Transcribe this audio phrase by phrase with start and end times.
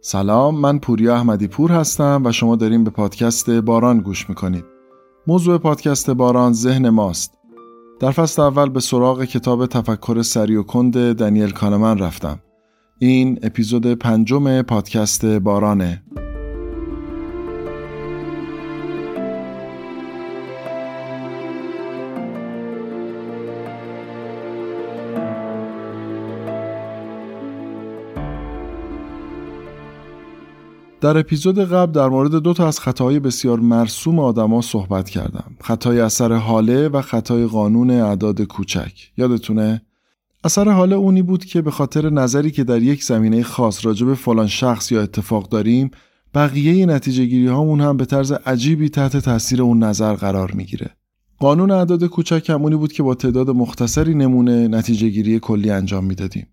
[0.00, 4.64] سلام من پوریا احمدی پور هستم و شما داریم به پادکست باران گوش می‌کنید.
[5.26, 7.38] موضوع پادکست باران ذهن ماست.
[8.00, 12.38] در فصل اول به سراغ کتاب تفکر سری و کند دنیل کانمن رفتم.
[12.98, 16.02] این اپیزود پنجم پادکست بارانه
[31.04, 35.56] در اپیزود قبل در مورد دو تا از خطاهای بسیار مرسوم آدما صحبت کردم.
[35.60, 38.92] خطای اثر حاله و خطای قانون اعداد کوچک.
[39.16, 39.82] یادتونه؟
[40.44, 44.14] اثر حاله اونی بود که به خاطر نظری که در یک زمینه خاص راجع به
[44.14, 45.90] فلان شخص یا اتفاق داریم
[46.34, 50.90] بقیه نتیجه گیری هامون هم به طرز عجیبی تحت تاثیر اون نظر قرار می‌گیره.
[51.38, 56.46] قانون اعداد کوچک همونی بود که با تعداد مختصری نمونه نتیجه گیری کلی انجام می‌دادیم.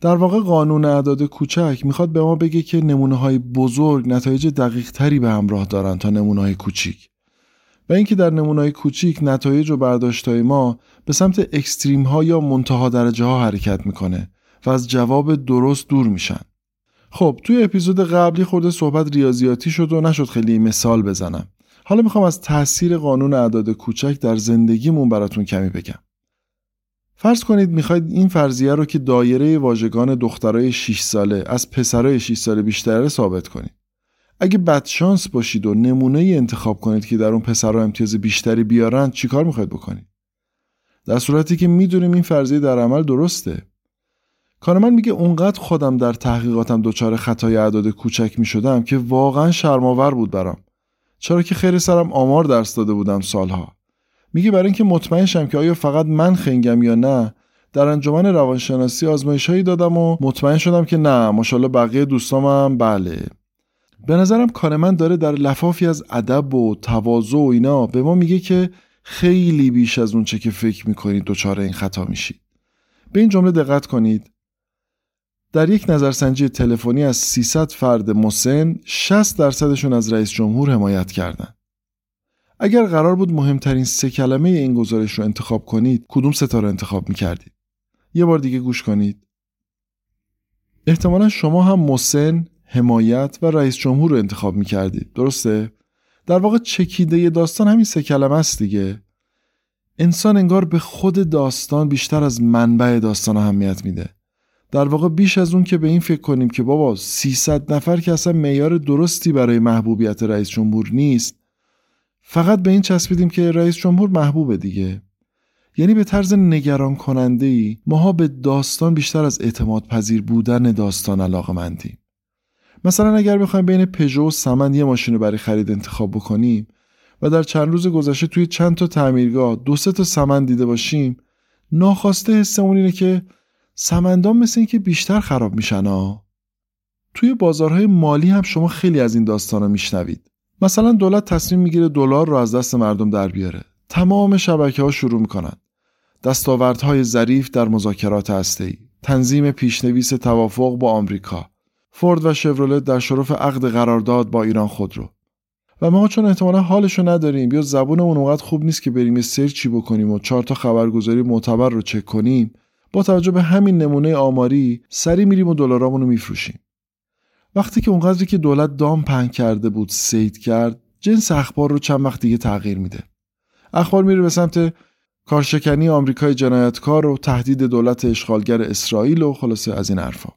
[0.00, 4.90] در واقع قانون اعداد کوچک می‌خواد به ما بگه که نمونه های بزرگ نتایج دقیق
[4.90, 7.08] تری به همراه دارن تا نمونه های کوچیک
[7.88, 12.24] و اینکه در نمونه های کوچیک نتایج و برداشت های ما به سمت اکستریم ها
[12.24, 14.30] یا منتها درجه ها حرکت می‌کنه
[14.66, 16.40] و از جواب درست دور میشن.
[17.10, 21.48] خب توی اپیزود قبلی خورده صحبت ریاضیاتی شد و نشد خیلی مثال بزنم.
[21.84, 25.98] حالا می‌خوام از تاثیر قانون اعداد کوچک در زندگیمون براتون کمی بگم.
[27.16, 32.38] فرض کنید می‌خواید این فرضیه رو که دایره واژگان دخترای 6 ساله از پسرای 6
[32.38, 33.83] ساله بیشتره ثابت کنید.
[34.40, 39.10] اگه بدشانس باشید و نمونه ای انتخاب کنید که در اون پسرها امتیاز بیشتری بیارن
[39.10, 40.06] چیکار می‌خواید بکنید؟
[41.06, 43.62] در صورتی که می‌دونیم این فرضیه در عمل درسته.
[44.60, 50.30] کارمن میگه اونقدر خودم در تحقیقاتم دچار خطای اعداد کوچک می‌شدم که واقعا شرماور بود
[50.30, 50.56] برام.
[51.18, 53.72] چرا که خیر سرم آمار درس داده بودم سالها.
[54.32, 57.34] میگه برای اینکه مطمئن شم که آیا فقط من خنگم یا نه
[57.72, 63.26] در انجمن روانشناسی آزمایش هایی دادم و مطمئن شدم که نه ماشاءالله بقیه دوستامم بله
[64.06, 67.86] به نظرم کار من داره در لفافی از ادب و تواضع و اینا.
[67.86, 68.70] به ما میگه که
[69.02, 72.40] خیلی بیش از اون چه که فکر می‌کنید دچار این خطا میشید.
[73.12, 74.30] به این جمله دقت کنید.
[75.52, 81.56] در یک نظرسنجی تلفنی از 300 فرد مسن 60 درصدشون از رئیس جمهور حمایت کردند.
[82.60, 87.08] اگر قرار بود مهمترین سه کلمه این گزارش رو انتخاب کنید کدوم ستا رو انتخاب
[87.08, 87.52] می‌کردید؟
[88.14, 89.26] یه بار دیگه گوش کنید.
[90.86, 95.72] احتمالا شما هم مسن حمایت و رئیس جمهور رو انتخاب می‌کردید درسته؟
[96.26, 99.02] در واقع چکیده داستان همین سه کلمه است دیگه.
[99.98, 104.08] انسان انگار به خود داستان بیشتر از منبع داستان اهمیت میده.
[104.70, 108.12] در واقع بیش از اون که به این فکر کنیم که بابا 300 نفر که
[108.12, 111.36] اصلا معیار درستی برای محبوبیت رئیس جمهور نیست
[112.22, 115.02] فقط به این چسبیدیم که رئیس جمهور محبوبه دیگه.
[115.76, 121.20] یعنی به طرز نگران کننده ای ماها به داستان بیشتر از اعتماد پذیر بودن داستان
[121.20, 121.98] علاقه مندیم.
[122.84, 126.66] مثلا اگر بخوایم بین پژو و سمن یه ماشین رو برای خرید انتخاب بکنیم
[127.22, 131.16] و در چند روز گذشته توی چند تا تعمیرگاه دو سه تا سمن دیده باشیم
[131.72, 133.22] ناخواسته حسمون اینه که
[133.74, 136.24] سمندان مثل این که بیشتر خراب میشن ها.
[137.14, 140.30] توی بازارهای مالی هم شما خیلی از این داستان رو میشنوید.
[140.62, 145.20] مثلا دولت تصمیم می‌گیره دلار رو از دست مردم در بیاره تمام شبکه ها شروع
[145.20, 145.52] می‌کنن
[146.24, 151.50] دستاوردهای ظریف در مذاکرات هسته‌ای تنظیم پیشنویس توافق با آمریکا
[151.96, 155.08] فورد و شورولت در شرف عقد قرارداد با ایران خودرو
[155.82, 160.10] و ما چون احتمالا حالشو نداریم یا زبونمون اونقدر خوب نیست که بریم سرچی بکنیم
[160.10, 162.52] و چهار تا خبرگزاری معتبر رو چک کنیم
[162.92, 166.58] با توجه به همین نمونه آماری سری میریم و دلارامون رو میفروشیم.
[167.54, 172.04] وقتی که اونقدری که دولت دام پهن کرده بود سید کرد جنس اخبار رو چند
[172.04, 172.98] وقت دیگه تغییر میده.
[173.72, 174.74] اخبار میره به سمت
[175.26, 180.30] کارشکنی آمریکای جنایتکار و تهدید دولت اشغالگر اسرائیل و خلاصه از این حرفا.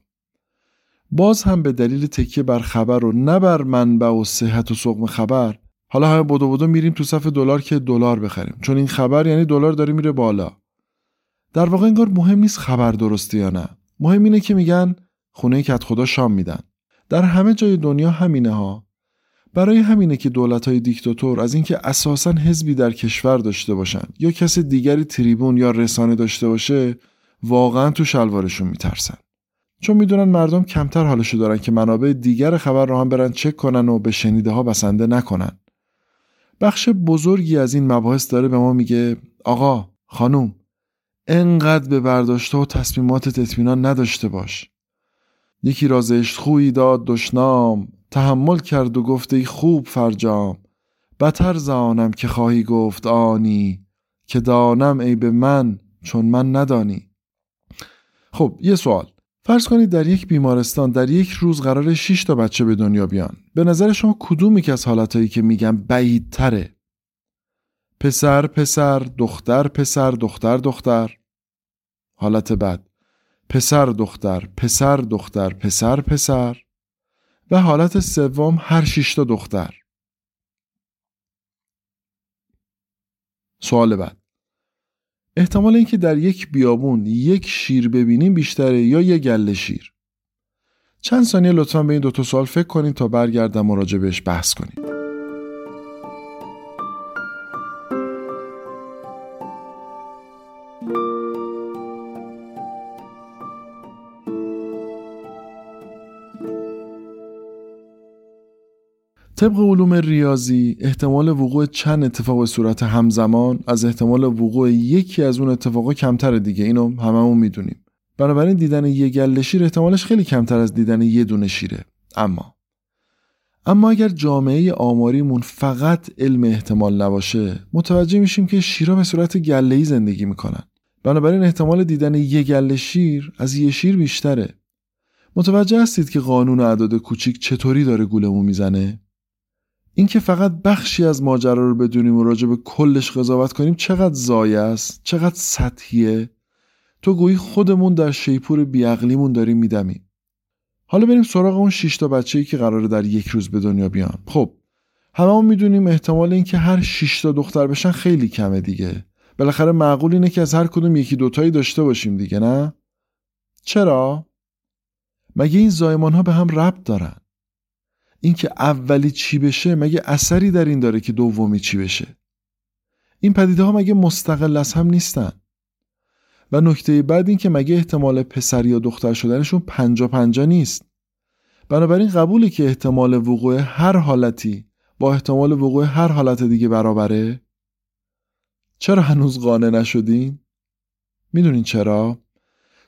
[1.11, 5.05] باز هم به دلیل تکیه بر خبر و نه بر منبع و صحت و سقم
[5.05, 5.57] خبر
[5.89, 8.57] حالا همه بدو بدو میریم تو صف دلار که دلار بخریم.
[8.61, 10.51] چون این خبر یعنی دلار داره میره بالا.
[11.53, 13.67] در واقع انگار مهم نیست خبر درسته یا نه.
[13.99, 14.95] مهم اینه که میگن
[15.31, 16.59] خونه کت خدا شام میدن.
[17.09, 18.87] در همه جای دنیا همینه ها.
[19.53, 24.31] برای همینه که دولت های دیکتاتور از اینکه اساسا حزبی در کشور داشته باشن یا
[24.31, 26.95] کس دیگری تریبون یا رسانه داشته باشه
[27.43, 29.17] واقعا تو شلوارشون میترسن.
[29.81, 33.89] چون می‌دونن مردم کمتر حالشو دارن که منابع دیگر خبر رو هم برن چک کنن
[33.89, 35.59] و به شنیده ها بسنده نکنن.
[36.61, 40.55] بخش بزرگی از این مباحث داره به ما میگه آقا خانوم
[41.27, 44.69] انقدر به برداشته و تصمیماتت اطمینان نداشته باش.
[45.63, 50.57] یکی را زشت خویی داد دشنام تحمل کرد و گفته خوب فرجام
[51.19, 53.85] بتر زانم که خواهی گفت آنی
[54.27, 57.09] که دانم ای به من چون من ندانی.
[58.33, 59.07] خب یه سوال.
[59.47, 63.37] فرض کنید در یک بیمارستان در یک روز قرار 6 تا بچه به دنیا بیان.
[63.55, 66.75] به نظر شما کدومی که از حالتهایی که میگم بعیدتره؟
[67.99, 71.17] پسر پسر دختر پسر دختر دختر.
[72.15, 72.89] حالت بعد
[73.49, 76.57] پسر دختر پسر دختر پسر پسر.
[77.51, 79.75] و حالت سوم هر شش تا دختر.
[83.59, 84.16] سوال بعد.
[85.37, 89.93] احتمال اینکه در یک بیابون یک شیر ببینیم بیشتره یا یک گله شیر.
[91.01, 94.21] چند ثانیه لطفا به این دو تا سوال فکر کنید تا برگردم و راجع بهش
[94.25, 94.86] بحث کنیم.
[109.37, 115.39] طبق علوم ریاضی احتمال وقوع چند اتفاق به صورت همزمان از احتمال وقوع یکی از
[115.39, 116.65] اون اتفاقا کمتر دیگه.
[116.65, 117.85] اینو هممون می‌دونیم.
[118.17, 121.85] بنابراین دیدن یه گله شیر احتمالش خیلی کمتر از دیدن یه دونه شیره.
[122.15, 122.55] اما
[123.65, 129.83] اما اگر جامعه آماریمون فقط علم احتمال نباشه متوجه میشیم که شیرها به صورت گله
[129.83, 130.63] زندگی می‌کنن.
[131.03, 134.53] بنابراین احتمال دیدن یه گله شیر از یه شیر بیشتره.
[135.35, 138.99] متوجه هستید که قانون اعداد کوچیک چطوری داره گولمون می‌زنه؟
[139.97, 144.59] اینکه فقط بخشی از ماجرا رو بدونیم و راجع به کلش قضاوت کنیم چقدر زایه
[144.59, 146.29] است چقدر سطحیه؟
[147.01, 150.09] تو گویی خودمون در شیپور بیعقلیمون داریم میدمیم.
[150.85, 154.17] حالا بریم سراغ اون 6 تا بچه‌ای که قراره در یک روز به دنیا بیان.
[154.27, 154.53] خب
[155.13, 159.05] هممون می‌دونیم احتمال اینکه هر 6 تا دختر بشن خیلی کمه دیگه.
[159.37, 162.73] بالاخره معقول اینه که از هر کدوم یکی دوتایی داشته باشیم دیگه نه؟
[163.63, 164.25] چرا؟
[165.35, 167.15] مگه این زایمان ها به هم ربط دارن؟
[168.19, 172.17] اینکه اولی چی بشه مگه اثری در این داره که دومی چی بشه؟
[173.19, 175.31] این پدیده ها مگه مستقل از هم نیستن؟
[176.51, 180.85] و نکته بعد این که مگه احتمال پسر یا دختر شدنشون پنجا پنجا نیست؟
[181.69, 184.65] بنابراین قبولی که احتمال وقوع هر حالتی
[184.99, 187.41] با احتمال وقوع هر حالت دیگه برابره؟
[188.79, 190.39] چرا هنوز قانع نشدین؟
[191.33, 192.19] می‌دونین چرا؟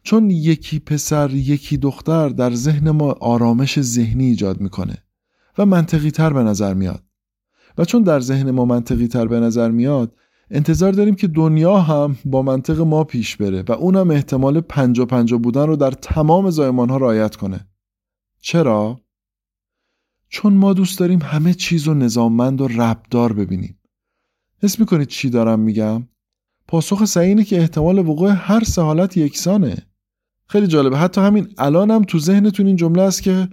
[0.04, 5.04] چون یکی پسر یکی دختر در ذهن ما آرامش ذهنی ایجاد می‌کنه.
[5.60, 7.04] و منطقی تر به نظر میاد.
[7.78, 10.16] و چون در ذهن ما منطقی تر به نظر میاد
[10.52, 15.38] انتظار داریم که دنیا هم با منطق ما پیش بره و اونم احتمال پنجا پنجا
[15.38, 17.68] بودن رو در تمام زایمان ها رعایت کنه.
[18.42, 19.02] چرا؟
[20.30, 23.80] چون ما دوست داریم همه چیز رو نظاممند و ربدار ببینیم.
[24.64, 26.08] حس می‌کنید چی دارم میگم؟
[26.68, 29.78] پاسخ صحیح اینه که احتمال وقوع هر سه حالت یکسانه.
[30.48, 30.98] خیلی جالبه.
[30.98, 33.50] حتی همین الانم هم تو ذهنتون این جمله است که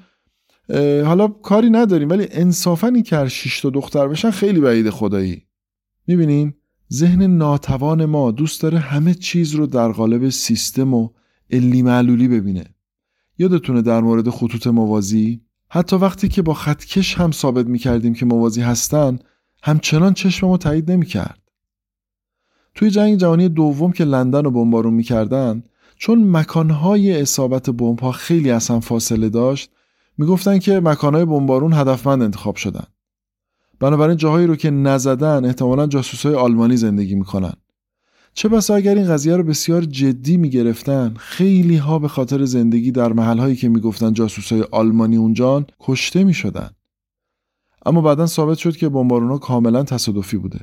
[1.05, 5.43] حالا کاری نداریم ولی انصافا این که هر شیش تا دختر بشن خیلی بعید خدایی.
[6.07, 6.55] می‌بینین؟
[6.93, 11.09] ذهن ناتوان ما دوست داره همه چیز رو در قالب سیستم و
[11.51, 12.65] علی معلولی ببینه.
[13.39, 18.61] یادتونه در مورد خطوط موازی؟ حتی وقتی که با خطکش هم ثابت می‌کردیم که موازی
[18.61, 19.19] هستن
[19.63, 21.39] همچنان چشم ما تایید نمی‌کرد.
[22.75, 25.63] توی جنگ جهانی دوم که لندن رو بمبارون می‌کردن
[25.97, 29.71] چون مکانهای اصابت بمبها خیلی از هم فاصله داشت
[30.19, 32.85] می‌گفتن که مکانهای بمبارون هدفمند انتخاب شدن.
[33.81, 37.53] بنابراین جاهایی رو که نزدن احتمالا جاسوسای آلمانی زندگی می‌کنن.
[38.35, 43.13] چه بسا اگر این قضیه رو بسیار جدی می‌گرفتن خیلی ها به خاطر زندگی در
[43.13, 46.71] محل که می‌گفتن جاسوسای آلمانی اونجان کشته می‌شدن.
[47.87, 50.61] اما بعدا ثابت شد که بمبارون ها کاملا تصادفی بوده.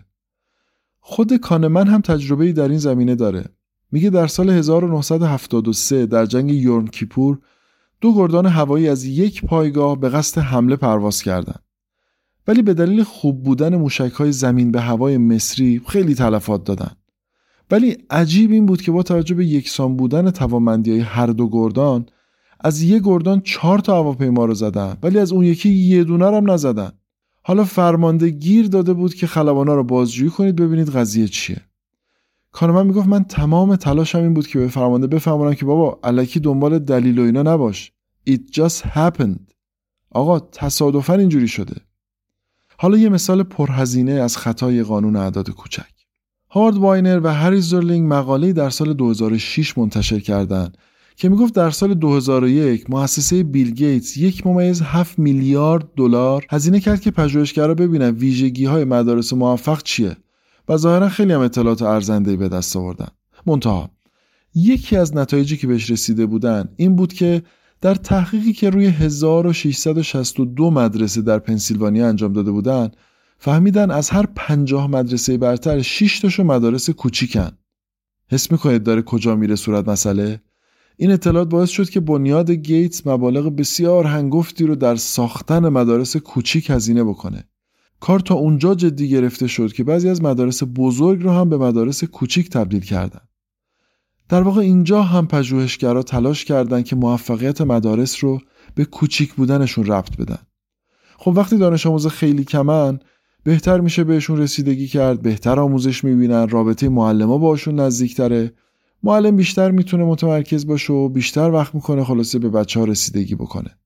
[0.99, 3.45] خود کانمن هم تجربه در این زمینه داره.
[3.91, 7.39] میگه در سال 1973 در جنگ یورن کیپور
[8.03, 11.63] دو گردان هوایی از یک پایگاه به قصد حمله پرواز کردند.
[12.47, 16.91] ولی به دلیل خوب بودن موشک های زمین به هوای مصری خیلی تلفات دادن.
[17.71, 22.05] ولی عجیب این بود که با توجه به یکسان بودن توانمندی های هر دو گردان
[22.59, 26.51] از یک گردان چهار تا هواپیما رو زدن ولی از اون یکی یه دونه هم
[26.51, 26.91] نزدن.
[27.43, 31.61] حالا فرمانده گیر داده بود که خلبانا رو بازجویی کنید ببینید قضیه چیه.
[32.53, 36.79] کانمان می‌گفت من تمام تلاشم این بود که به فرمانده بفهمونم که بابا علکی دنبال
[36.79, 37.91] دلیل و اینا نباش.
[38.29, 39.53] It just happened.
[40.11, 41.75] آقا تصادفا اینجوری شده.
[42.77, 45.93] حالا یه مثال پرهزینه از خطای قانون اعداد کوچک.
[46.49, 50.77] هارد واینر و هری زرلینگ مقاله در سال 2006 منتشر کردند
[51.15, 57.01] که می‌گفت در سال 2001 مؤسسه بیل گیتس یک ممیز 7 میلیارد دلار هزینه کرد
[57.01, 60.17] که پژوهشگرا ببینن ویژگی های مدارس موفق چیه.
[60.67, 63.07] و ظاهرا خیلی هم اطلاعات ارزنده به دست آوردن.
[63.45, 63.89] منتها
[64.55, 67.43] یکی از نتایجی که بهش رسیده بودن این بود که
[67.81, 72.97] در تحقیقی که روی 1662 مدرسه در پنسیلوانیا انجام داده بودند
[73.37, 77.51] فهمیدن از هر پنجاه مدرسه برتر 6 تاشو مدارس کوچیکن.
[78.31, 80.41] حس می‌کنید داره کجا میره صورت مسئله؟
[80.97, 86.69] این اطلاعات باعث شد که بنیاد گیتس مبالغ بسیار هنگفتی رو در ساختن مدارس کوچیک
[86.69, 87.43] هزینه بکنه.
[88.03, 92.03] کار تا اونجا جدی گرفته شد که بعضی از مدارس بزرگ رو هم به مدارس
[92.03, 93.19] کوچیک تبدیل کردن.
[94.29, 98.39] در واقع اینجا هم پژوهشگرا تلاش کردند که موفقیت مدارس رو
[98.75, 100.37] به کوچیک بودنشون ربط بدن.
[101.17, 102.99] خب وقتی دانش آموز خیلی کمن
[103.43, 108.53] بهتر میشه بهشون رسیدگی کرد بهتر آموزش می‌بینن رابطه معلما باشون نزدیکتره.
[109.03, 113.77] معلم بیشتر می‌تونه متمرکز باشه و بیشتر وقت می‌کنه خلاصه به بچه ها رسیدگی بکنه.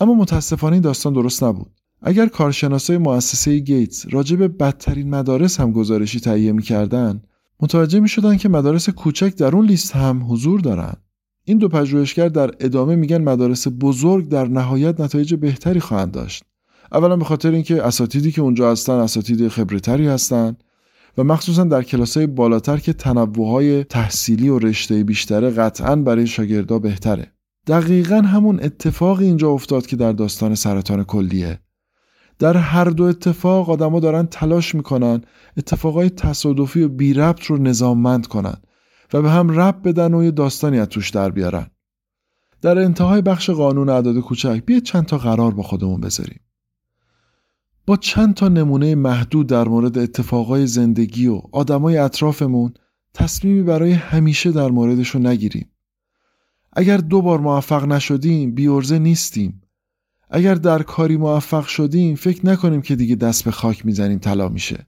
[0.00, 1.77] اما متاسفانه این داستان درست نبود.
[2.02, 7.22] اگر کارشناسای مؤسسه گیتس راجع به بدترین مدارس هم گزارشی تهیه می‌کردن
[7.60, 10.94] متوجه می‌شدن که مدارس کوچک در اون لیست هم حضور دارن.
[11.44, 16.42] این دو پژوهشگر در ادامه میگن مدارس بزرگ در نهایت نتایج بهتری خواهند داشت.
[16.92, 20.56] اولا به خاطر اینکه اساتیدی که اونجا هستن اساتید خبرتری هستن
[21.18, 27.32] و مخصوصا در کلاسای بالاتر که تنوعهای تحصیلی و رشته بیشتره قطعا برای شاگردا بهتره.
[27.66, 31.58] دقیقا همون اتفاق اینجا افتاد که در داستان سرطان کلیه.
[32.38, 35.22] در هر دو اتفاق آدما دارن تلاش می‌کنن
[35.56, 38.56] اتفاقای تصادفی و بی ربط رو نظاممند کنن
[39.12, 41.66] و به هم رب بدن و یه داستانی از توش در بیارن.
[42.62, 46.40] در انتهای بخش قانون اعداد کوچک بیا چند تا قرار با خودمون بذاریم.
[47.86, 52.74] با چند تا نمونه محدود در مورد اتفاقای زندگی و آدمای اطرافمون
[53.14, 55.70] تصمیمی برای همیشه در موردش رو نگیریم.
[56.72, 59.62] اگر دو بار موفق نشدیم بیورزه نیستیم.
[60.30, 64.86] اگر در کاری موفق شدیم فکر نکنیم که دیگه دست به خاک می‌زنیم طلا میشه.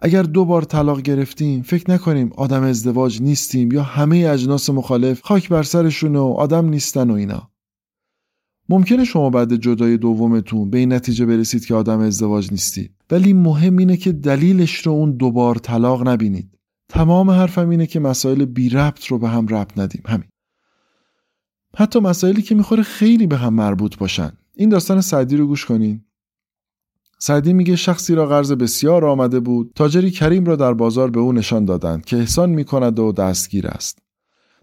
[0.00, 5.48] اگر دو بار طلاق گرفتیم فکر نکنیم آدم ازدواج نیستیم یا همه اجناس مخالف خاک
[5.48, 7.50] بر سرشون و آدم نیستن و اینا.
[8.68, 12.94] ممکنه شما بعد جدای دومتون به این نتیجه برسید که آدم ازدواج نیستید.
[13.10, 16.58] ولی مهم اینه که دلیلش رو اون دوبار طلاق نبینید.
[16.88, 20.02] تمام حرفم اینه که مسائل بی ربط رو به هم ربط ندیم.
[20.06, 20.28] همین.
[21.76, 24.37] حتی مسائلی که می‌خوره خیلی به هم مربوط باشن.
[24.60, 26.04] این داستان سعدی رو گوش کنین.
[27.18, 29.72] سعدی میگه شخصی را قرض بسیار آمده بود.
[29.74, 33.98] تاجری کریم را در بازار به او نشان دادند که احسان می‌کند و دستگیر است.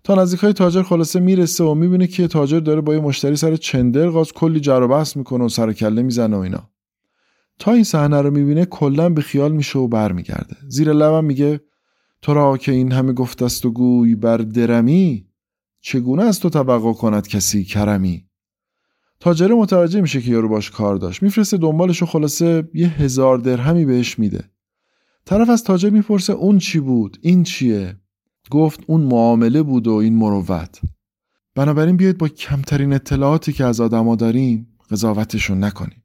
[0.03, 3.55] تا نزدیک های تاجر خلاصه می‌رسه و می‌بینه که تاجر داره با یه مشتری سر
[3.55, 6.69] چندر غاز کلی جر و بحث می‌کنه و سر کله می‌زنه و اینا.
[7.59, 10.55] تا این صحنه رو می‌بینه کلا به خیال میشه و برمیگرده.
[10.67, 11.61] زیر لبم میگه
[12.21, 15.27] تو را که این همه گفت است و گوی بر درمی
[15.81, 18.24] چگونه از تو توقع کند کسی کرمی؟
[19.25, 21.23] تاجر متوجه میشه که یارو باش کار داشت.
[21.23, 24.43] میفرسته دنبالش و خلاصه یه هزار درهمی بهش میده.
[25.25, 27.95] طرف از تاجر می‌پرسه اون چی بود؟ این چیه؟
[28.51, 30.81] گفت اون معامله بود و این مروت.
[31.55, 36.04] بنابراین بیاید با کمترین اطلاعاتی که از آدما داریم قضاوتشون نکنیم.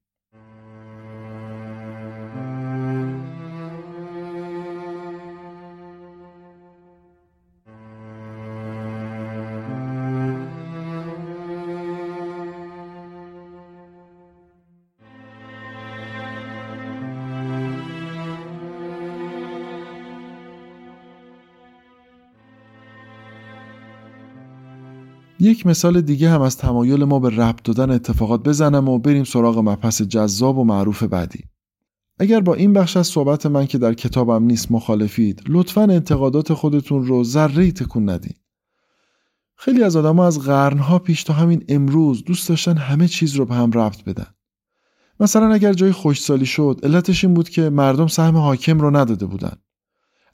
[25.40, 29.58] یک مثال دیگه هم از تمایل ما به ربط دادن اتفاقات بزنم و بریم سراغ
[29.58, 31.44] مبحث جذاب و معروف بعدی.
[32.18, 37.06] اگر با این بخش از صحبت من که در کتابم نیست مخالفید لطفا انتقادات خودتون
[37.06, 38.34] رو ذره تکون ندین.
[39.56, 43.54] خیلی از آدما از قرنها پیش تا همین امروز دوست داشتن همه چیز رو به
[43.54, 44.26] هم ربط بدن.
[45.20, 49.56] مثلا اگر جای خوشسالی شد علتش این بود که مردم سهم حاکم رو نداده بودن.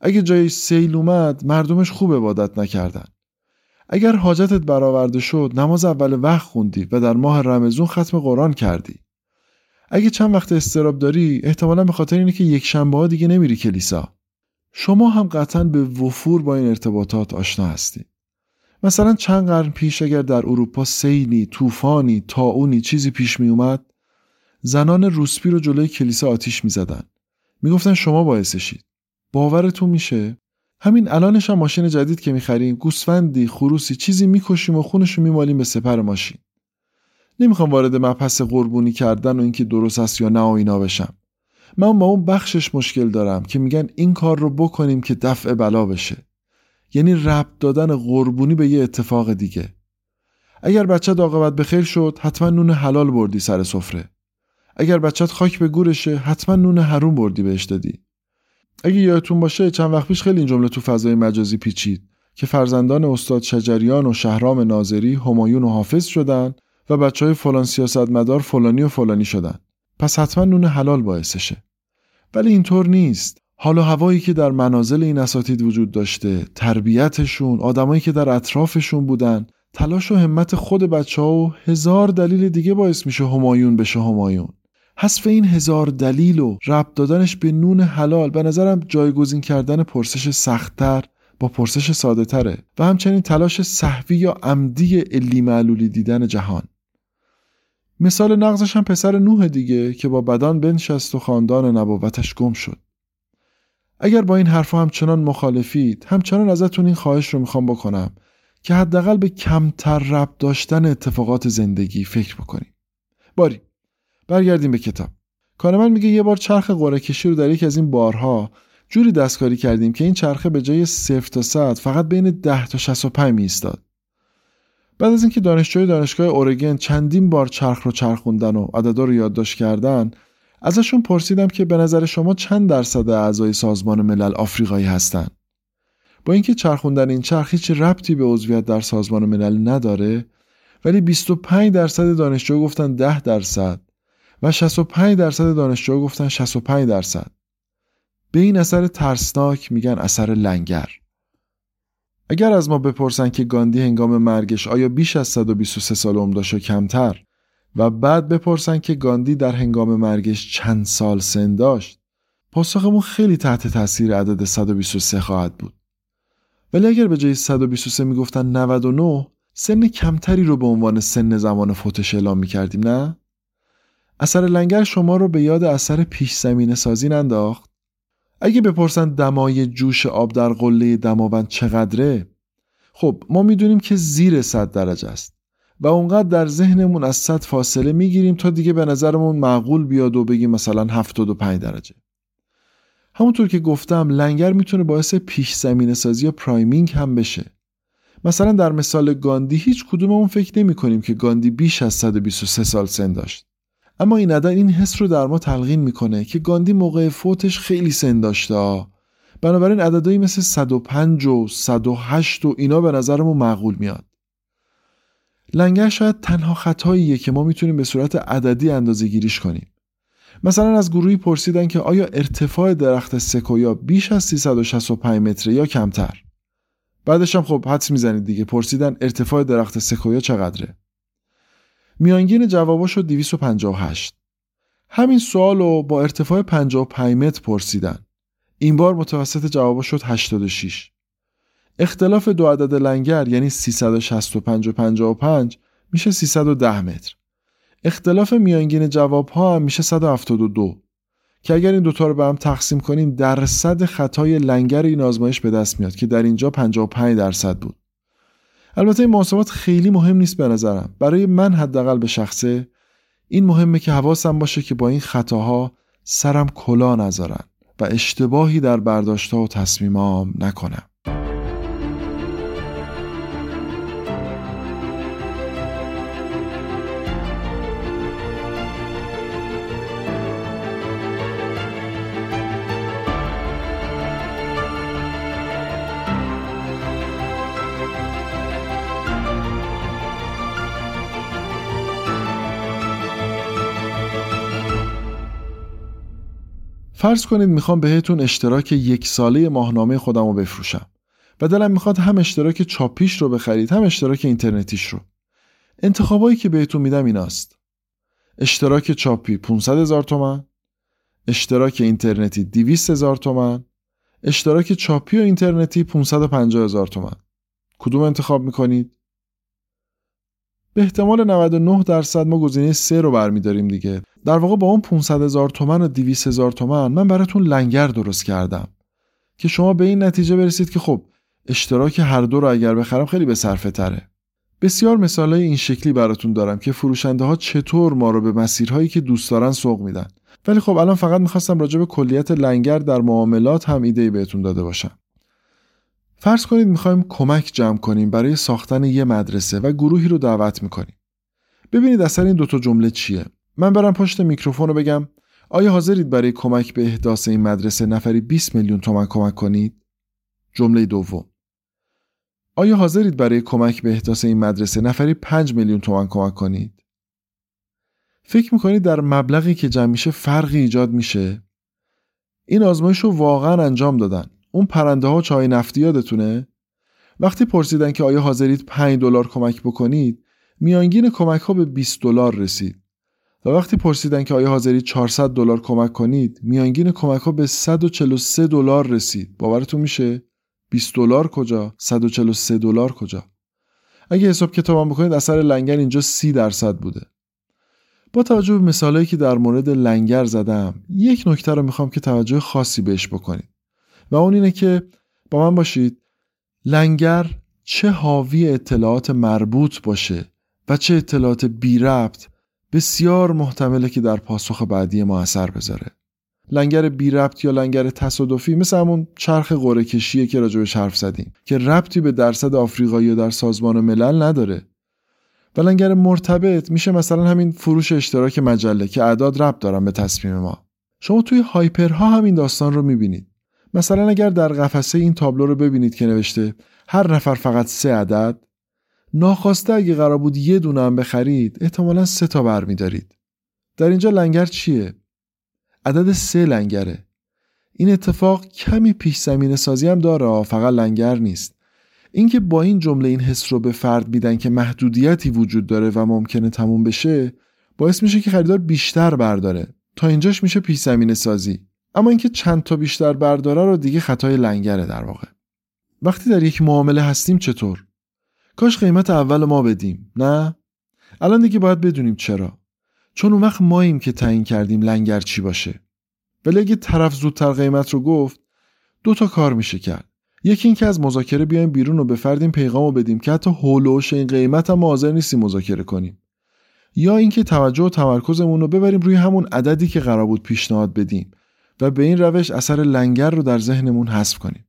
[0.01, 3.05] اگه جای سیل اومد مردمش خوب عبادت نکردن.
[3.89, 9.01] اگر حاجتت برآورده شد نماز اول وقت خوندی و در ماه رمزون ختم قرآن کردی
[9.91, 13.57] اگه چند وقت استراب داری احتمالا به خاطر اینه که یک شنبه ها دیگه نمیری
[13.57, 14.13] کلیسا
[14.73, 18.05] شما هم قطعا به وفور با این ارتباطات آشنا هستی
[18.83, 23.85] مثلا چند قرن پیش اگر در اروپا سیلی، طوفانی، تاونی چیزی پیش می اومد
[24.61, 27.03] زنان روسپی رو جلوی کلیسا آتیش می زدن.
[27.63, 28.85] می گفتن شما باعثشید.
[29.33, 30.37] باورتون میشه؟
[30.81, 35.65] همین الانش هم ماشین جدید که می‌خریم گوسفندی خروسی چیزی می‌کشیم و خونشو میمالیم به
[35.65, 36.39] سپر ماشین.
[37.41, 41.15] نمی‌خوام وارد مبحث قربونی کردن و اینکه درست است یا نه و اینا بشم.
[41.77, 45.87] من با اون بخشش مشکل دارم که میگن این کار رو بکنیم که دفع بلا
[45.87, 46.17] بشه.
[46.95, 49.75] یعنی ربط دادن قربونی به یه اتفاق دیگه.
[50.63, 54.11] اگر بچه عاقبت به خیر شد حتما نون حلال بردی سر سفره.
[54.77, 58.06] اگر بچت خاک به گورشه حتما نون حروم بردی بهش دادی.
[58.85, 62.03] اگه یادتون باشه چند وقت پیش خیلی این جمله تو فضای مجازی پیچید
[62.35, 66.55] که فرزندان استاد شجریان و شهرام ناظری همایون و حافظ شدن
[66.91, 69.55] و بچه های فلان سیاستمدار فلانی و فلانی شدن.
[69.99, 71.63] پس حتما نون حلال باعثشه.
[72.35, 73.39] ولی اینطور نیست.
[73.59, 79.07] حال و هوایی که در منازل این اساتید وجود داشته تربیتشون آدمایی که در اطرافشون
[79.07, 84.01] بودن تلاش و همت خود بچه ها و هزار دلیل دیگه باعث میشه همایون بشه
[84.01, 84.49] همایون.
[84.99, 90.31] حذف این هزار دلیل و ربط دادنش به نون حلال به نظرم جایگزین کردن پرسش
[90.31, 91.05] سختتر
[91.41, 96.63] با پرسش ساده تره و همچنین تلاش صحوی یا عمدی علی معلولی دیدن جهان.
[98.01, 102.79] مثال نقضش هم پسر نوح دیگه که با بدان بنشست و خاندان نبوتش گم شد.
[104.01, 108.11] اگر با این حرفها همچنان مخالفید همچنان ازتون این خواهش رو می‌خوام بکنم
[108.63, 112.75] که حداقل به کمتر ربط داشتن اتفاقات زندگی فکر بکنیم
[113.37, 113.61] باری.
[114.29, 115.09] برگردیم به کتاب.
[115.59, 118.51] کارمن میگه یه بار چرخ قرعه کشی رو در یکی از این بارها
[118.89, 122.79] جوری دستکاری کردیم که این چرخه به جای 0 تا 100 فقط بین 10 تا
[122.79, 123.83] 65 می ایستاد.
[124.99, 129.59] بعد از اینکه دانشجوی دانشگاه اورگن چندین بار چرخ رو چرخوندن و عددا رو یادداشت
[129.59, 130.11] کردن
[130.63, 135.31] ازشون پرسیدم که به نظر شما چند درصد اعضای سازمان ملل آفریقایی هستند
[136.25, 140.27] با اینکه چرخوندن این چرخ هیچ ربطی به عضویت در سازمان ملل نداره
[140.85, 143.81] ولی 25 درصد دانشجو گفتن 10 درصد.
[144.43, 147.31] و 65 درصد دانشجو گفتن 65 درصد.
[148.31, 150.89] به این اثر ترسناک میگن اثر لنگر.
[152.31, 156.57] اگر از ما بپرسن که گاندی هنگام مرگش آیا بیش از 123 سال عمر داشت
[156.57, 157.23] کمتر؟
[157.77, 162.01] و بعد بپرسن که گاندی در هنگام مرگش چند سال سن داشت؟
[162.53, 165.75] پاسخمون خیلی تحت تاثیر عدد 123 خواهد بود.
[166.73, 172.15] ولی اگر به جای 123 می‌گفتن 99 سن کمتری رو به عنوان سن زمان فوتش
[172.15, 173.17] اعلام می‌کردیم نه؟
[174.21, 177.71] اثر لنگر شما رو به یاد اثر پیش زمینه سازی ننداخت؟
[178.41, 182.27] اگه بپرسن دمای جوش آب در قله دماوند چقدره
[182.93, 185.37] خب ما می‌دونیم که زیر 100 درجه است
[185.81, 190.25] و اونقدر در ذهنمون از 100 فاصله می‌گیریم تا دیگه به نظرمون معقول بیاد و
[190.25, 191.95] بگیم مثلا 75 درجه.
[193.15, 197.45] همونطور که گفتم لنگر می‌تونه باعث پیش زمینه سازی یا پرایمینگ هم بشه.
[198.25, 202.87] مثلا در مثال گاندی هیچ کدوممون فکر نمی کنیم که گاندی بیش از 123 سال
[202.87, 203.47] سن داشت.
[204.01, 207.91] اما این عدد این حس رو در ما تلقین می‌کنه که گاندی موقع فوتش خیلی
[207.91, 208.87] سن داشته
[209.43, 214.05] بنابراین عددهایی مثل 105 و 108 و اینا به نظرمون معقول میاد.
[215.55, 219.67] لنگر شاید تنها خطاییه که ما می‌تونیم به صورت عددی اندازه گیریش کنیم.
[220.43, 226.23] مثلا از گروهی پرسیدن که آیا ارتفاع درخت سکویا بیش از 365 متره یا کمتر؟
[227.05, 230.77] بعدش هم خب حدس می‌زنید دیگه پرسیدن ارتفاع درخت سکویا چقدره؟
[231.99, 234.15] میانگین جوابا شد 258
[234.89, 237.99] همین سوال رو با ارتفاع 55 متر پرسیدن.
[238.59, 240.91] این بار متوسط جوابا شد 86
[241.79, 245.59] اختلاف دو عدد لنگر یعنی 365 و 55
[245.93, 247.15] میشه 310 متر.
[247.85, 250.83] اختلاف میانگین جواب ها هم میشه 172
[251.43, 255.51] که اگر این دوتا رو به هم تقسیم کنیم درصد خطای لنگر این آزمایش به
[255.51, 257.77] دست میاد که در اینجا 55 درصد بود.
[258.77, 260.95] البته این محاسبات خیلی مهم نیست به نظرم.
[260.99, 262.69] برای من حداقل به شخصه
[263.29, 265.73] این مهمه که حواسم باشه که با این خطاها
[266.05, 267.45] سرم کلا نذارن
[267.81, 270.83] و اشتباهی در برداشتها و تصمیمام نکنم.
[296.99, 300.87] فرض کنید می‌خوام بهتون اشتراک یک ساله ماهنامه خودم رو بفروشم
[301.41, 305.01] و دلم می‌خواد هم اشتراک چاپیش رو بخرید هم اشتراک اینترنتیش رو.
[305.83, 307.59] انتخابایی که بهتون میدم ایناست.
[308.39, 310.45] اشتراک چاپی 500 هزار تومن
[311.29, 313.65] اشتراک اینترنتی 200 هزار تومن
[314.23, 317.17] اشتراک چاپی و اینترنتی 550 هزار تومن.
[317.79, 318.93] کدوم انتخاب می‌کنید؟
[320.75, 324.03] به احتمال 99 درصد ما گزینه 3 رو برمیداریم دیگه.
[324.27, 328.25] در واقع با اون 500 هزار تومن و 200 هزار تومن من براتون لنگر درست
[328.25, 328.69] کردم
[329.39, 331.03] که شما به این نتیجه برسید که خب
[331.49, 334.09] اشتراک هر دو رو اگر بخرم خیلی به صرفه تره.
[334.63, 339.01] بسیار مثالای این شکلی براتون دارم که فروشنده ها چطور ما رو به مسیرهایی که
[339.01, 340.07] دوست دارن سوق میدن.
[340.49, 344.63] ولی خب الان فقط می‌خواستم راجع به کلیت لنگر در معاملات هم ایده بهتون داده
[344.63, 344.99] باشم.
[346.17, 350.97] فرض کنید می‌خوایم کمک جمع کنیم برای ساختن یه مدرسه و گروهی رو دعوت می‌کنیم.
[351.73, 353.25] ببینید اثر این دوتا جمله چیه.
[353.57, 355.09] من برم پشت میکروفون رو بگم
[355.51, 359.83] آیا حاضرید برای کمک به احداث این مدرسه نفری 20 میلیون تومن کمک کنید؟
[360.55, 361.25] جمله دوم
[362.57, 366.73] آیا حاضرید برای کمک به احداث این مدرسه نفری 5 میلیون تومن کمک کنید؟
[368.23, 371.43] فکر می‌کنید در مبلغی که جمع میشه فرقی ایجاد میشه؟
[372.45, 374.31] این آزمایش رو واقعا انجام دادن.
[374.51, 376.49] اون پرنده ها چای نفتی یادتونه؟
[377.21, 380.23] وقتی پرسیدن که آیا حاضرید 5 دلار کمک بکنید،
[380.61, 382.86] میانگین کمک ها به 20 دلار رسید.
[383.47, 388.47] و وقتی پرسیدن که آیا حاضرید 400 دلار کمک کنید، میانگین کمک ها به 143
[388.47, 389.37] دلار رسید.
[389.39, 390.23] باورتون میشه؟
[390.71, 393.25] 20 دلار کجا 143 دلار کجا
[394.11, 397.01] اگه حساب کتابم بکنید اثر لنگر اینجا 30 درصد بوده
[398.13, 402.41] با توجه به مثالهایی که در مورد لنگر زدم یک نکته رو می‌خوام که توجه
[402.41, 403.49] خاصی بهش بکنید
[404.11, 404.83] و اون اینه که
[405.31, 405.99] با من باشید
[406.65, 407.31] لنگر
[407.65, 410.33] چه حاوی اطلاعات مربوط باشه
[410.69, 412.27] و چه اطلاعات بی ربط
[412.77, 415.87] بسیار محتمله که در پاسخ بعدی ما اثر بذاره.
[416.51, 421.33] لنگر بی ربط یا لنگر تصادفی مثل همون چرخ قره کشیه که راجبش حرف زدیم
[421.45, 424.63] که ربطی به درصد آفریقایی در سازمان ملل نداره.
[425.57, 430.35] و لنگر مرتبط میشه مثلا همین فروش اشتراک مجله که اعداد ربط دارن به تصمیم
[430.35, 430.67] ما.
[431.01, 433.27] شما توی هایپرها همین داستان رو می‌بینید.
[433.75, 436.55] مثلا اگر در قفسه این تابلو رو ببینید که نوشته
[436.89, 438.46] هر نفر فقط سه عدد
[439.19, 443.15] ناخواسته اگه قرار بود یه دونه هم بخرید احتمالا سه تا برمیدارید
[443.77, 444.95] در اینجا لنگر چیه؟
[445.85, 447.05] عدد سه لنگره.
[447.73, 451.55] این اتفاق کمی پیش زمین سازی هم داره فقط لنگر نیست.
[452.13, 456.07] اینکه با این جمله این حس رو به فرد میدن که محدودیتی وجود داره و
[456.07, 457.33] ممکنه تموم بشه
[457.79, 459.67] باعث میشه که خریدار بیشتر برداره.
[459.97, 461.61] تا اینجاش میشه پیش زمین سازی.
[461.95, 465.29] اما اینکه چند تا بیشتر برداره رو دیگه خطای لنگره در واقع.
[466.03, 467.86] وقتی در یک معامله هستیم چطور؟
[468.57, 470.57] کاش قیمت اول ما بدیم نه؟
[471.21, 472.59] الان دیگه باید بدونیم چرا.
[473.15, 475.81] چون اون وقت ماییم که تعیین کردیم لنگر چی باشه.
[476.47, 478.41] ولی اگه طرف زودتر قیمت رو گفت
[479.05, 480.05] دو تا کار میشه کرد.
[480.45, 484.27] یکی اینکه از مذاکره بیایم بیرون و به فردیم پیغام بدیم که حتی هولوش این
[484.27, 486.19] قیمت هم حاضر نیستیم مذاکره کنیم.
[486.97, 491.31] یا اینکه توجه و تمرکزمون رو ببریم روی همون عددی که قرار بود پیشنهاد بدیم
[491.81, 494.65] و به این روش اثر لنگر رو در ذهنمون حذف کنیم.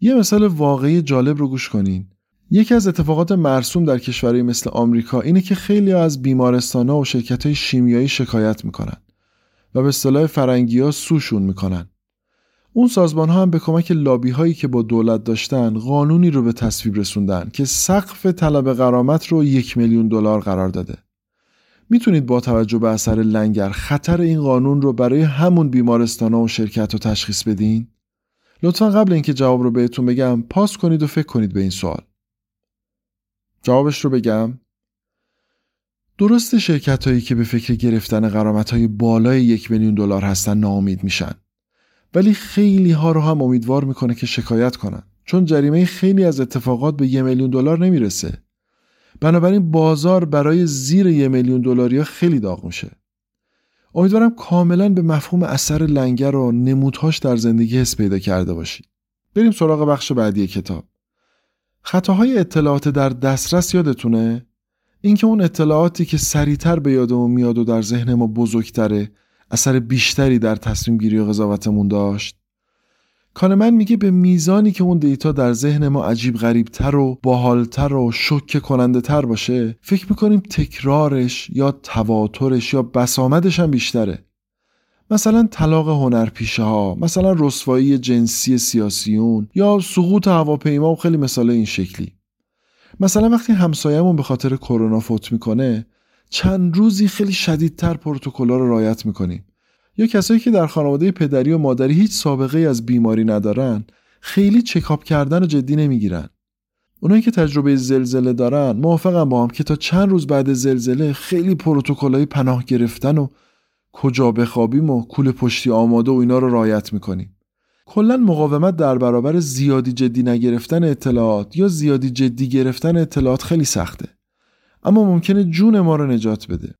[0.00, 2.11] یه مثال واقعی جالب رو گوش کنین.
[2.54, 7.46] یکی از اتفاقات مرسوم در کشورهای مثل آمریکا اینه که خیلی از بیمارستان و شرکت
[7.46, 8.96] های شیمیایی شکایت می‌کنن
[9.74, 11.88] و به اصطلاح فرنگی ها سوشون می‌کنن.
[12.72, 16.52] اون سازمان ها هم به کمک لابی هایی که با دولت داشتن قانونی رو به
[16.52, 20.98] تصویب رسوندن که سقف طلب قرامت رو یک میلیون دلار قرار داده.
[21.90, 26.48] می‌تونید با توجه به اثر لنگر خطر این قانون رو برای همون بیمارستان ها و
[26.48, 27.86] شرکت رو تشخیص بدین؟
[28.62, 32.02] لطفا قبل اینکه جواب رو بهتون بگم پاس کنید و فکر کنید به این سوال.
[33.62, 34.58] جوابش رو بگم.
[36.18, 41.04] درست شرکت هایی که به فکر گرفتن قرامت های بالای یک میلیون دلار هستن ناامید
[41.04, 41.32] میشن.
[42.14, 45.02] ولی خیلی ها رو هم امیدوار می‌کنه که شکایت کنن.
[45.24, 48.42] چون جریمه خیلی از اتفاقات به یک میلیون دلار نمی‌رسه.
[49.20, 52.90] بنابراین بازار برای زیر یک میلیون دلاری خیلی داغ میشه
[53.94, 58.86] امیدوارم کاملا به مفهوم اثر لنگر و نمودهاش در زندگی حس پیدا کرده باشید
[59.34, 60.84] بریم سراغ بخش بعدی کتاب.
[61.82, 64.46] خطاهای اطلاعات در دسترس یادتونه؟
[65.00, 69.10] اینکه اون اطلاعاتی که سریعتر به یادمون میاد و در ذهن ما بزرگتره
[69.50, 72.36] اثر بیشتری در تصمیم گیری و قضاوتمون داشت؟
[73.34, 78.12] کانمن میگه به میزانی که اون دیتا در ذهن ما عجیب غریبتر و باحالتر و
[78.12, 84.24] شک کننده تر باشه فکر می‌کنیم تکرارش یا تواترش یا بسامدش هم بیشتره.
[85.12, 91.64] مثلا طلاق هنرپیشه ها مثلا رسوایی جنسی سیاسیون یا سقوط هواپیما و خیلی مثال این
[91.64, 92.12] شکلی.
[93.00, 95.86] مثلا وقتی همسایه‌مون به خاطر کرونا فوت می‌کنه
[96.30, 99.44] چند روزی خیلی شدیدتر پروتکل‌ها رو رعایت می‌کنیم.
[99.96, 103.84] یا کسایی که در خانواده پدری و مادری هیچ سابقه از بیماری ندارن
[104.20, 106.28] خیلی چکاپ کردن و جدی نمی‌گیرن.
[107.00, 111.54] اونایی که تجربه زلزله دارن موافقم با هم که تا چند روز بعد زلزله خیلی
[111.54, 113.28] پروتکل‌های پناه گرفتن و
[113.92, 117.36] کجا بخوابیم و کول پشتی آماده و اینا رو رایت می‌کنیم.
[117.86, 124.08] کلا مقاومت در برابر زیادی جدی نگرفتن اطلاعات یا زیادی جدی گرفتن اطلاعات خیلی سخته.
[124.82, 126.74] اما ممکنه جون ما رو نجات بده.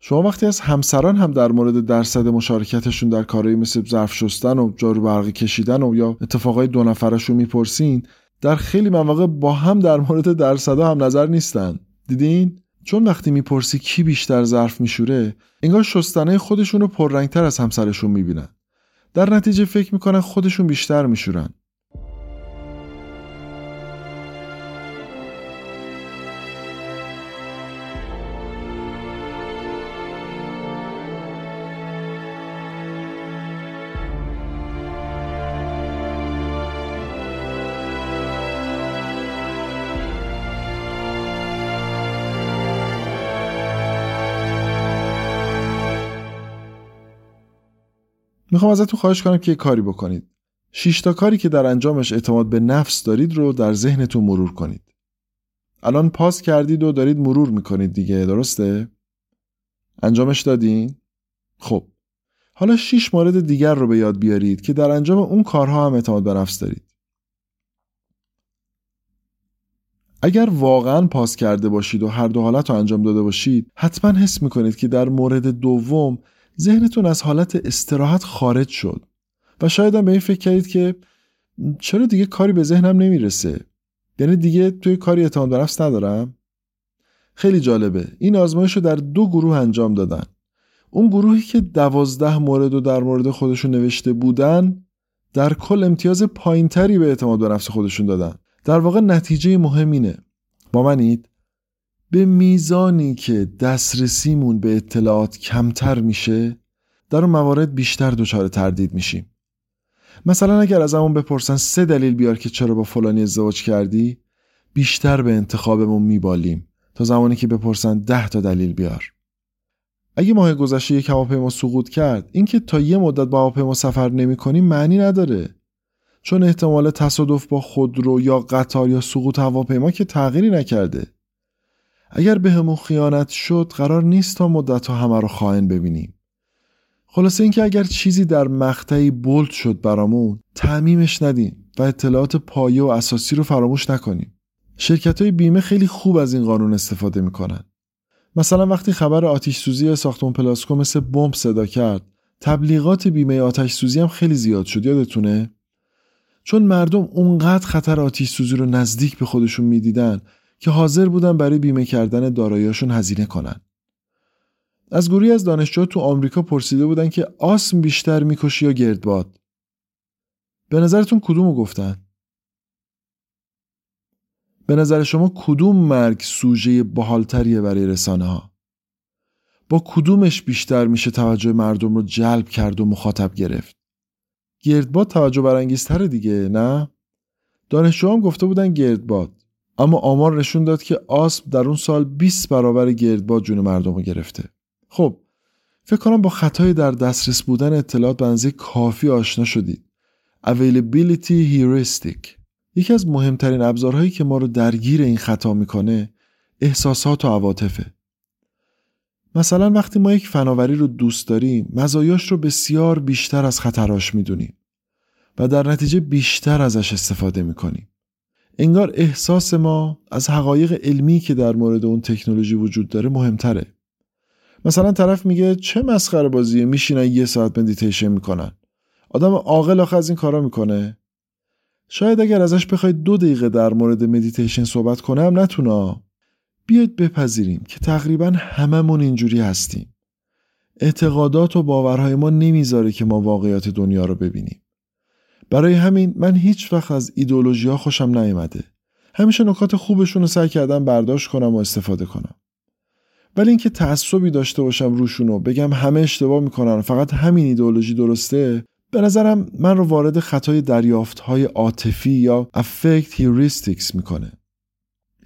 [0.00, 4.72] شما وقتی از همسران هم در مورد درصد مشارکتشون در کارهایی مثل ظرف شستن و
[4.76, 8.02] جارو برقی کشیدن و یا اتفاقای دو نفرشون می‌پرسین
[8.40, 11.78] در خیلی مواقع با هم در مورد درصدها هم نظر نیستن.
[12.08, 18.10] دیدین؟ چون وقتی می‌پرسی کی بیشتر ظرف میشوره انگار شستنه خودشون رو پررنگتر از همسرشون
[18.10, 18.48] می‌بینن.
[19.14, 21.48] در نتیجه فکر می‌کنن خودشون بیشتر میشورن.
[48.50, 50.30] می‌خوام ازتون خواهش کنم که یه کاری بکنید
[50.72, 54.82] 6 تا کاری که در انجامش اعتماد به نفس دارید رو در ذهنتون مرور کنید
[55.82, 58.88] الان پاس کردید و دارید مرور می‌کنید دیگه درسته؟
[60.02, 60.94] انجامش دادین؟
[61.58, 61.86] خب
[62.52, 66.22] حالا 6 مورد دیگر رو به یاد بیارید که در انجام اون کارها هم اعتماد
[66.22, 66.82] به نفس دارید
[70.22, 74.42] اگر واقعا پاس کرده باشید و هر دو حالت رو انجام داده باشید حتما حس
[74.42, 76.18] می‌کنید که در مورد دوم
[76.60, 79.04] ذهنتون از حالت استراحت خارج شد
[79.60, 80.94] و شاید هم به این فکر کردید که
[81.80, 83.60] چرا دیگه کاری به ذهنم نمی‌رسه؟
[84.18, 86.34] یعنی دیگه توی کاری اعتماد به نفس ندارم؟
[87.34, 88.08] خیلی جالبه.
[88.18, 90.22] این آزمایش رو در دو گروه انجام دادن.
[90.90, 94.84] اون گروهی که دوازده مورد و در مورد خودشون نوشته بودن
[95.32, 98.34] در کل امتیاز پایینتری به اعتماد به نفس خودشون دادن.
[98.64, 100.16] در واقع نتیجه مهم اینه.
[100.72, 101.28] با منید
[102.10, 106.58] به میزانی که دسترسیمون به اطلاعات کمتر میشه
[107.10, 109.30] در اون موارد بیشتر دچار تردید میشیم.
[110.26, 114.18] مثلا اگر از همون بپرسن سه دلیل بیار که چرا با فلانی ازدواج کردی
[114.72, 119.12] بیشتر به انتخابمون میبالیم تا زمانی که بپرسن ده تا دلیل بیار.
[120.16, 124.60] اگه ماه گذشته یک هواپیما سقوط کرد اینکه تا یه مدت با هواپیما سفر نمی
[124.60, 125.54] معنی نداره.
[126.22, 131.15] چون احتمال تصادف با خودرو یا قطار یا سقوط هواپیما که تغییری نکرده.
[132.10, 136.14] اگر به همون خیانت شد قرار نیست تا مدت ها همه رو خائن ببینیم.
[137.06, 142.86] خلاصه اینکه اگر چیزی در مقطعی بولد شد برامون تعمیمش ندیم و اطلاعات پایه و
[142.86, 144.32] اساسی رو فراموش نکنیم.
[144.76, 147.64] شرکت های بیمه خیلی خوب از این قانون استفاده می‌کنن.
[148.36, 152.02] مثلا وقتی خبر آتیش سوزی ساختمون پلاسکو مثل بمب صدا کرد
[152.40, 155.50] تبلیغات بیمه آتش سوزی هم خیلی زیاد شد یادتونه؟
[156.44, 160.20] چون مردم اونقدر خطر آتیش سوزی رو نزدیک به خودشون می‌دیدن
[160.58, 163.60] که حاضر بودن برای بیمه کردن داراییاشون هزینه کنن.
[164.90, 169.40] از گروهی از دانشجوها تو آمریکا پرسیده بودن که آسم بیشتر می‌کشی یا گردباد.
[170.68, 172.06] به نظرتون کدومو گفتن؟
[174.66, 178.52] به نظر شما کدوم مرگ سوژه باحالتریه برای رسانه ها؟
[179.68, 183.76] با کدومش بیشتر میشه توجه مردم رو جلب کرد و مخاطب گرفت؟
[184.60, 186.90] گردباد توجه برانگیزتره دیگه نه
[187.70, 189.32] دانشجو هم گفته بودن گردباد
[189.78, 194.02] اما آمار نشون داد که آسم در اون سال 20 برابر گردباد جون مردم رو
[194.02, 194.44] گرفته.
[194.88, 195.16] خب
[195.84, 199.84] فکر کنم با خطای در دسترس بودن اطلاعات به کافی آشنا شدید.
[200.46, 202.28] Availability heuristic.
[202.74, 206.12] یکی از مهمترین ابزارهایی که ما رو درگیر این خطا می‌کنه
[206.60, 207.94] احساسات و عواطفه.
[209.34, 214.56] مثلا وقتی ما یک فناوری رو دوست داریم مزایاش رو بسیار بیشتر از خطراش می‌دونیم
[215.38, 217.88] و در نتیجه بیشتر ازش استفاده می‌کنیم.
[218.58, 223.66] انگار احساس ما از حقایق علمی که در مورد اون تکنولوژی وجود داره مهمتره
[224.64, 228.52] مثلا طرف میگه چه مسخره بازیه میشینن یه ساعت مدیتیشن می‌کنن
[229.10, 230.98] آدم عاقل آخه از این کارا می‌کنه
[231.88, 235.96] شاید اگر ازش بخواید دو دقیقه در مورد مدیتیشن صحبت کنه هم نتونه
[236.66, 239.94] بیاید بپذیریم که تقریبا هممون اینجوری هستیم.
[240.80, 244.62] اعتقادات و باورهای ما نمی‌ذاره که ما واقعیات دنیا رو ببینیم.
[245.50, 248.64] برای همین من هیچ وقت از ایدولوژی ها خوشم نیامده.
[249.14, 252.34] همیشه نکات خوبشون رو سعی کردم برداشت کنم و استفاده کنم.
[253.36, 258.64] ولی اینکه تعصبی داشته باشم روشون و بگم همه اشتباه می‌کنن فقط همین ایدولوژی درسته
[258.90, 264.32] به نظرم من رو وارد خطای دریافت های عاطفی یا affect heuristics می‌کنه.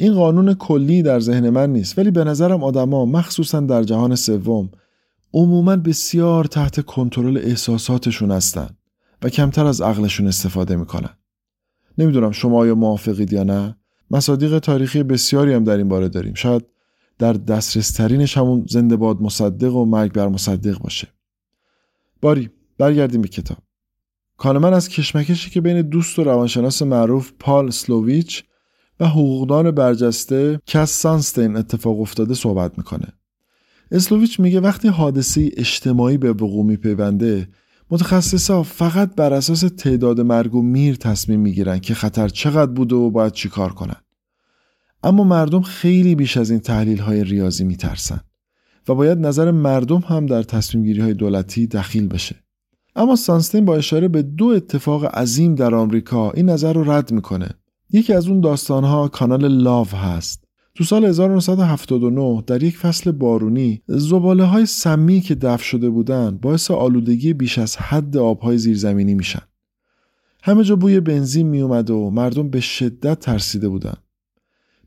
[0.00, 4.70] این قانون کلی در ذهن من نیست ولی به نظرم آدما مخصوصا در جهان سوم
[5.34, 8.68] عموما بسیار تحت کنترل احساساتشون هستن
[9.22, 11.16] و کمتر از عقلشون استفاده می‌کنن.
[11.98, 13.76] نمی‌دونم شما آیا موافقید یا نه.
[14.10, 16.34] مصادیق تاریخی بسیاری هم در این باره داریم.
[16.34, 16.64] شاید
[17.18, 21.08] در دسترسترینش همون زنده باد مصدق و مرگ بر مصدق باشه.
[22.20, 23.58] باری برگردیم به کتاب.
[24.36, 28.44] کانمن از کشمکشی که بین دوست و روانشناس معروف پال سلوویچ
[29.00, 33.12] و حقوقدان برجسته کس سانستین اتفاق افتاده صحبت می‌کنه.
[33.90, 37.48] اسلوویچ میگه وقتی حادثه اجتماعی به وقوع میپیونده
[37.90, 43.10] متخصصا فقط بر اساس تعداد مرگ و میر تصمیم می‌گیرن که خطر چقدر بوده و
[43.10, 43.96] باید چیکار کنن.
[45.02, 48.20] اما مردم خیلی بیش از این تحلیل های ریاضی میترسن
[48.88, 52.36] و باید نظر مردم هم در تصمیم گیری های دولتی دخیل بشه.
[52.96, 57.48] اما سانستین با اشاره به دو اتفاق عظیم در آمریکا این نظر رو رد می‌کنه
[57.90, 60.44] یکی از اون داستانها کانال لاو هست
[60.80, 66.70] تو سال 1979 در یک فصل بارونی زباله های سمی که دفع شده بودن باعث
[66.70, 69.42] آلودگی بیش از حد آبهای زیرزمینی میشن.
[70.42, 73.94] همه جا بوی بنزین میومد و مردم به شدت ترسیده بودن.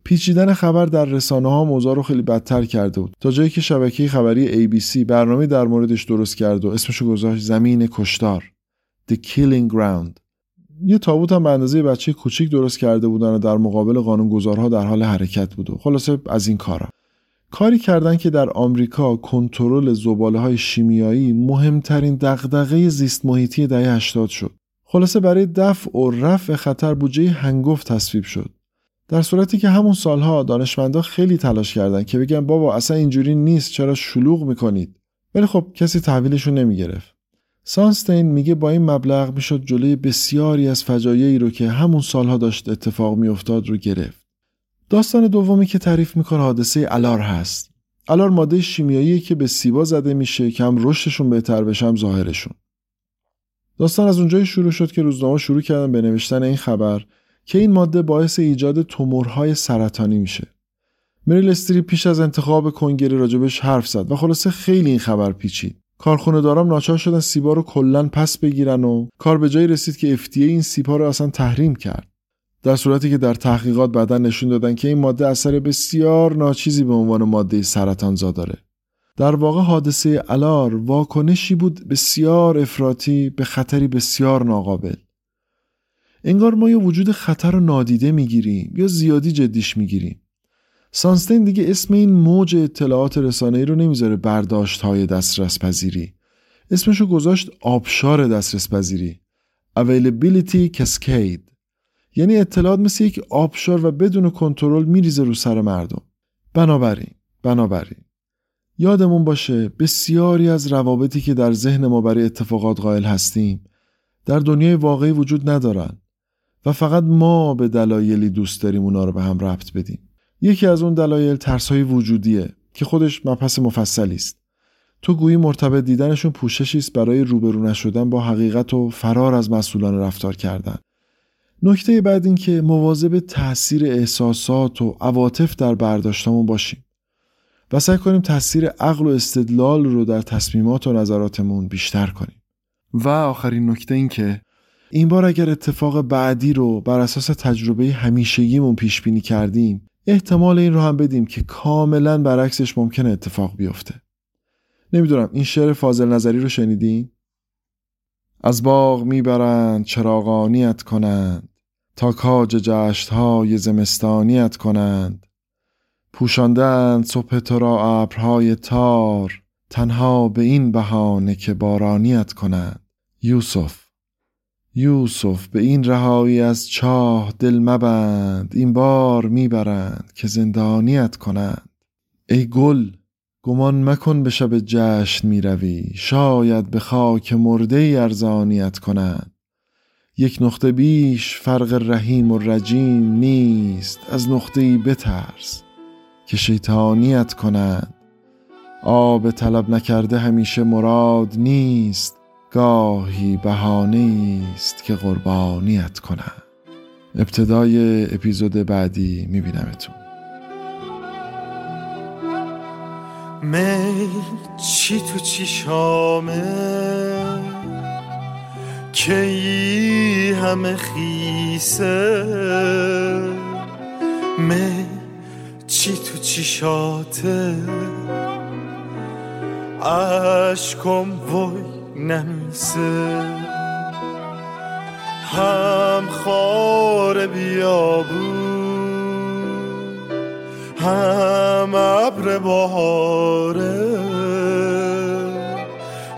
[0.03, 4.07] پیچیدن خبر در رسانه ها موضوع رو خیلی بدتر کرده بود تا جایی که شبکه
[4.07, 8.51] خبری ABC برنامه در موردش درست کرد و اسمشو گذاشت زمین کشتار
[9.11, 10.22] The Killing Ground
[10.81, 14.85] یه تابوت هم به اندازه بچه کوچیک درست کرده بودن و در مقابل قانونگذارها در
[14.85, 16.89] حال حرکت بود و خلاصه از این کارا.
[17.51, 24.29] کاری کردن که در آمریکا کنترل زباله های شیمیایی مهمترین دغدغه زیست محیطی دهه 80
[24.29, 24.51] شد.
[24.85, 28.49] خلاصه برای دفع و رفع خطر بودجه هنگفت تصویب شد.
[29.07, 33.71] در صورتی که همون سالها دانشمندا خیلی تلاش کردند که بگن بابا اصلا اینجوری نیست
[33.71, 34.95] چرا شلوغ می‌کنید؟
[35.35, 37.12] ولی خب کسی تحویلشون نمی‌گرفت.
[37.63, 42.69] سانستین میگه با این مبلغ می‌شد جلوی بسیاری از فجایعی رو که همون سالها داشت
[42.69, 44.23] اتفاق میافتاد رو گرفت
[44.89, 47.69] داستان دومی که تعریف می‌کنه حادثه الار هست
[48.07, 52.53] الار ماده شیمیایی که به سیبا زده میشه که هم رشدشون بهتر بشه هم ظاهرشون
[53.79, 57.05] داستان از اونجایی شروع شد که روزنامه شروع کردن به نوشتن این خبر
[57.45, 60.47] که این ماده باعث ایجاد تومورهای سرطانی میشه.
[61.27, 65.82] مریل استری پیش از انتخاب کنگره راجبش حرف زد و خلاصه خیلی این خبر پیچید.
[65.97, 70.17] کارخونه دارم ناچار شدن سیبا رو کلا پس بگیرن و کار به جایی رسید که
[70.17, 72.07] FDA این سیبا رو اصلا تحریم کرد.
[72.63, 76.93] در صورتی که در تحقیقات بعدا نشون دادن که این ماده اثر بسیار ناچیزی به
[76.93, 78.57] عنوان ماده سرطانزا داره.
[79.17, 84.95] در واقع حادثه الار واکنشی بود بسیار افراطی به خطری بسیار ناقابل.
[86.23, 90.22] انگار ما یه وجود خطر رو نادیده می‌گیریم یا زیادی جدیش می‌گیریم
[90.95, 96.13] سانستین دیگه اسم این موج اطلاعات رسانه‌ای رو نمی‌ذاره برداشت های دسترس پذیری
[96.71, 99.19] اسمشو گذاشت آبشار دسترس پذیری
[99.79, 101.41] Availability Cascade.
[102.15, 106.01] یعنی اطلاعات مثل یک آبشار و بدون کنترل میریزه رو سر مردم.
[106.53, 107.11] بنابراین
[107.43, 107.99] بنابراین
[108.77, 113.63] یادمون باشه بسیاری از روابطی که در ذهن ما برای اتفاقات قائل هستیم
[114.25, 115.97] در دنیای واقعی وجود ندارن
[116.65, 120.09] و فقط ما به دلایلی دوست داریم اونا رو به هم ربط بدیم.
[120.45, 124.37] یکی از اون دلایل ترسهای وجودیه که خودش مبحث مفصلی است.
[125.01, 129.99] تو گویی مرتبط دیدنشون پوششی است برای روبرو نشدن با حقیقت و فرار از مسئولان
[129.99, 130.75] رفتار کردن.
[131.61, 136.85] نکته بعد این که مواظب تاثیر احساسات و عواطف در برداشتمون باشیم
[137.73, 142.41] و سعی کنیم تاثیر عقل و استدلال رو در تصمیمات و نظراتمون بیشتر کنیم.
[142.93, 144.41] و آخرین نکته این که
[144.91, 150.73] این بار اگر اتفاق بعدی رو بر اساس تجربه همیشگیمون پیش بینی کردیم احتمال این
[150.73, 154.01] رو هم بدیم که کاملا برعکسش ممکنه اتفاق بیفته.
[154.93, 157.09] نمی‌دونم این شعر فاضل نظری رو شنیدین؟
[158.43, 161.49] از باغ می‌برند چراغانیت کنند.
[161.95, 165.25] تا کاج جشت های زمستانیت کنند.
[166.13, 169.41] پوشاندند صبح تو را ابرهای تار.
[169.69, 172.79] تنها به این بهانه که بارانیت کنند.
[173.21, 173.82] یوسف
[174.75, 181.69] یوسف به این رهایی از چاه دل مبند این بار می‌برند که زندانیت کنند.
[182.29, 182.89] ای گل
[183.43, 189.31] گمان مکن به شب جشن می‌روی شاید به خاک مرده ارزانیت کنند.
[190.17, 195.63] یک نقطه بیش فرق رحیم و رجیم نیست از نقطه بترس
[196.27, 197.93] که شیطانیت کنند.
[198.83, 202.22] آب طلب نکرده همیشه مراد نیست
[202.53, 206.43] گاهی بهانه است که قربانیت کنم.
[207.15, 209.95] ابتدای اپیزود بعدی میبینمتون.
[213.41, 214.09] میل
[214.57, 216.43] چی تو چی شامه
[218.93, 222.23] که ای همه خیسه؟
[224.37, 224.85] میل
[225.67, 227.55] چی تو چی شاته
[229.81, 233.23] عشقم وای نمیسه.
[235.35, 238.53] هم خار بیابون
[240.77, 244.03] هم ابر بهاره.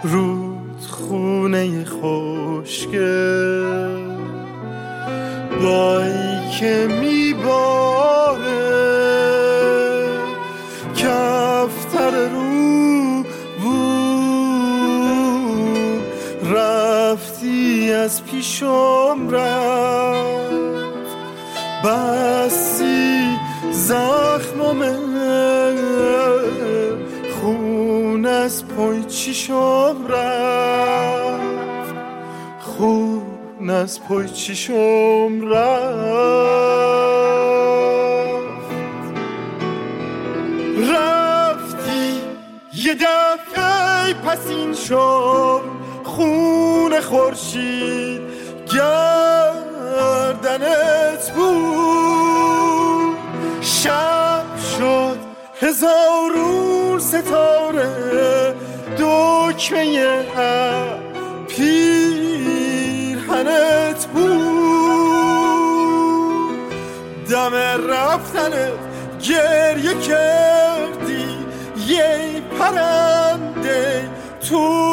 [0.04, 3.45] رود خونه خشکه.
[18.46, 20.56] پیشم رفت.
[21.86, 23.38] بسی
[23.72, 24.82] زخمم
[27.42, 31.42] خون از پای چیشم رفت؟
[32.60, 36.06] خون از پای چیشم رفت؟
[40.92, 42.22] رفتی
[42.74, 45.62] یه دفعه پس این شد
[46.04, 48.05] خون خورشید
[49.66, 50.44] گردنت
[51.36, 51.96] بود.
[55.62, 58.56] هزارون ستاره
[59.00, 60.16] دکمه
[61.48, 62.46] پیرهنت
[64.06, 64.26] بود.
[67.30, 67.54] دم
[67.90, 68.72] رفتنت
[69.22, 71.26] گریه کردی
[71.88, 74.10] یه پرنده
[74.50, 74.85] تو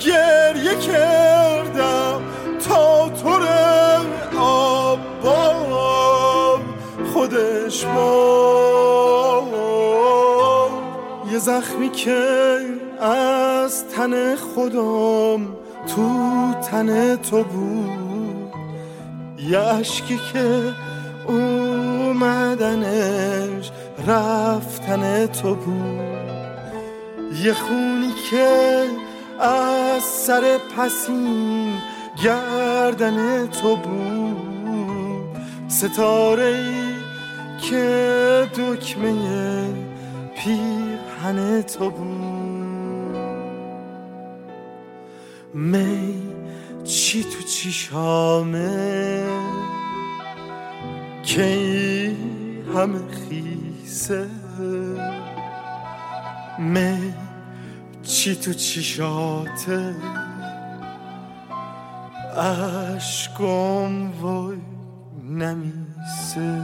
[0.00, 2.20] گریه کردم
[2.68, 3.38] تا تو
[4.38, 5.00] آبام
[7.14, 8.30] خودش ما
[11.32, 12.60] یه زخمی که
[13.00, 15.46] از تن خودم
[15.94, 16.10] تو
[16.70, 18.52] تن تو بود.
[19.50, 20.74] یه عشقی که
[22.08, 23.70] اومدنش
[24.06, 26.00] رفتن تو بود.
[27.44, 28.86] یه خونی که
[29.40, 31.72] از سر پسین
[32.24, 35.36] گردن تو بود.
[35.68, 36.94] ستاره ای
[37.58, 39.64] که دکمه
[40.36, 42.20] پیرهن تو بود.
[45.54, 46.14] می
[46.84, 49.24] چی تو چیشامه؟
[51.22, 52.16] کی
[52.74, 54.26] همه خیسه؟
[56.58, 57.14] می
[58.02, 59.94] چی تو چیشاته؟
[62.36, 64.58] عشقم وای
[65.24, 66.60] نمیسه.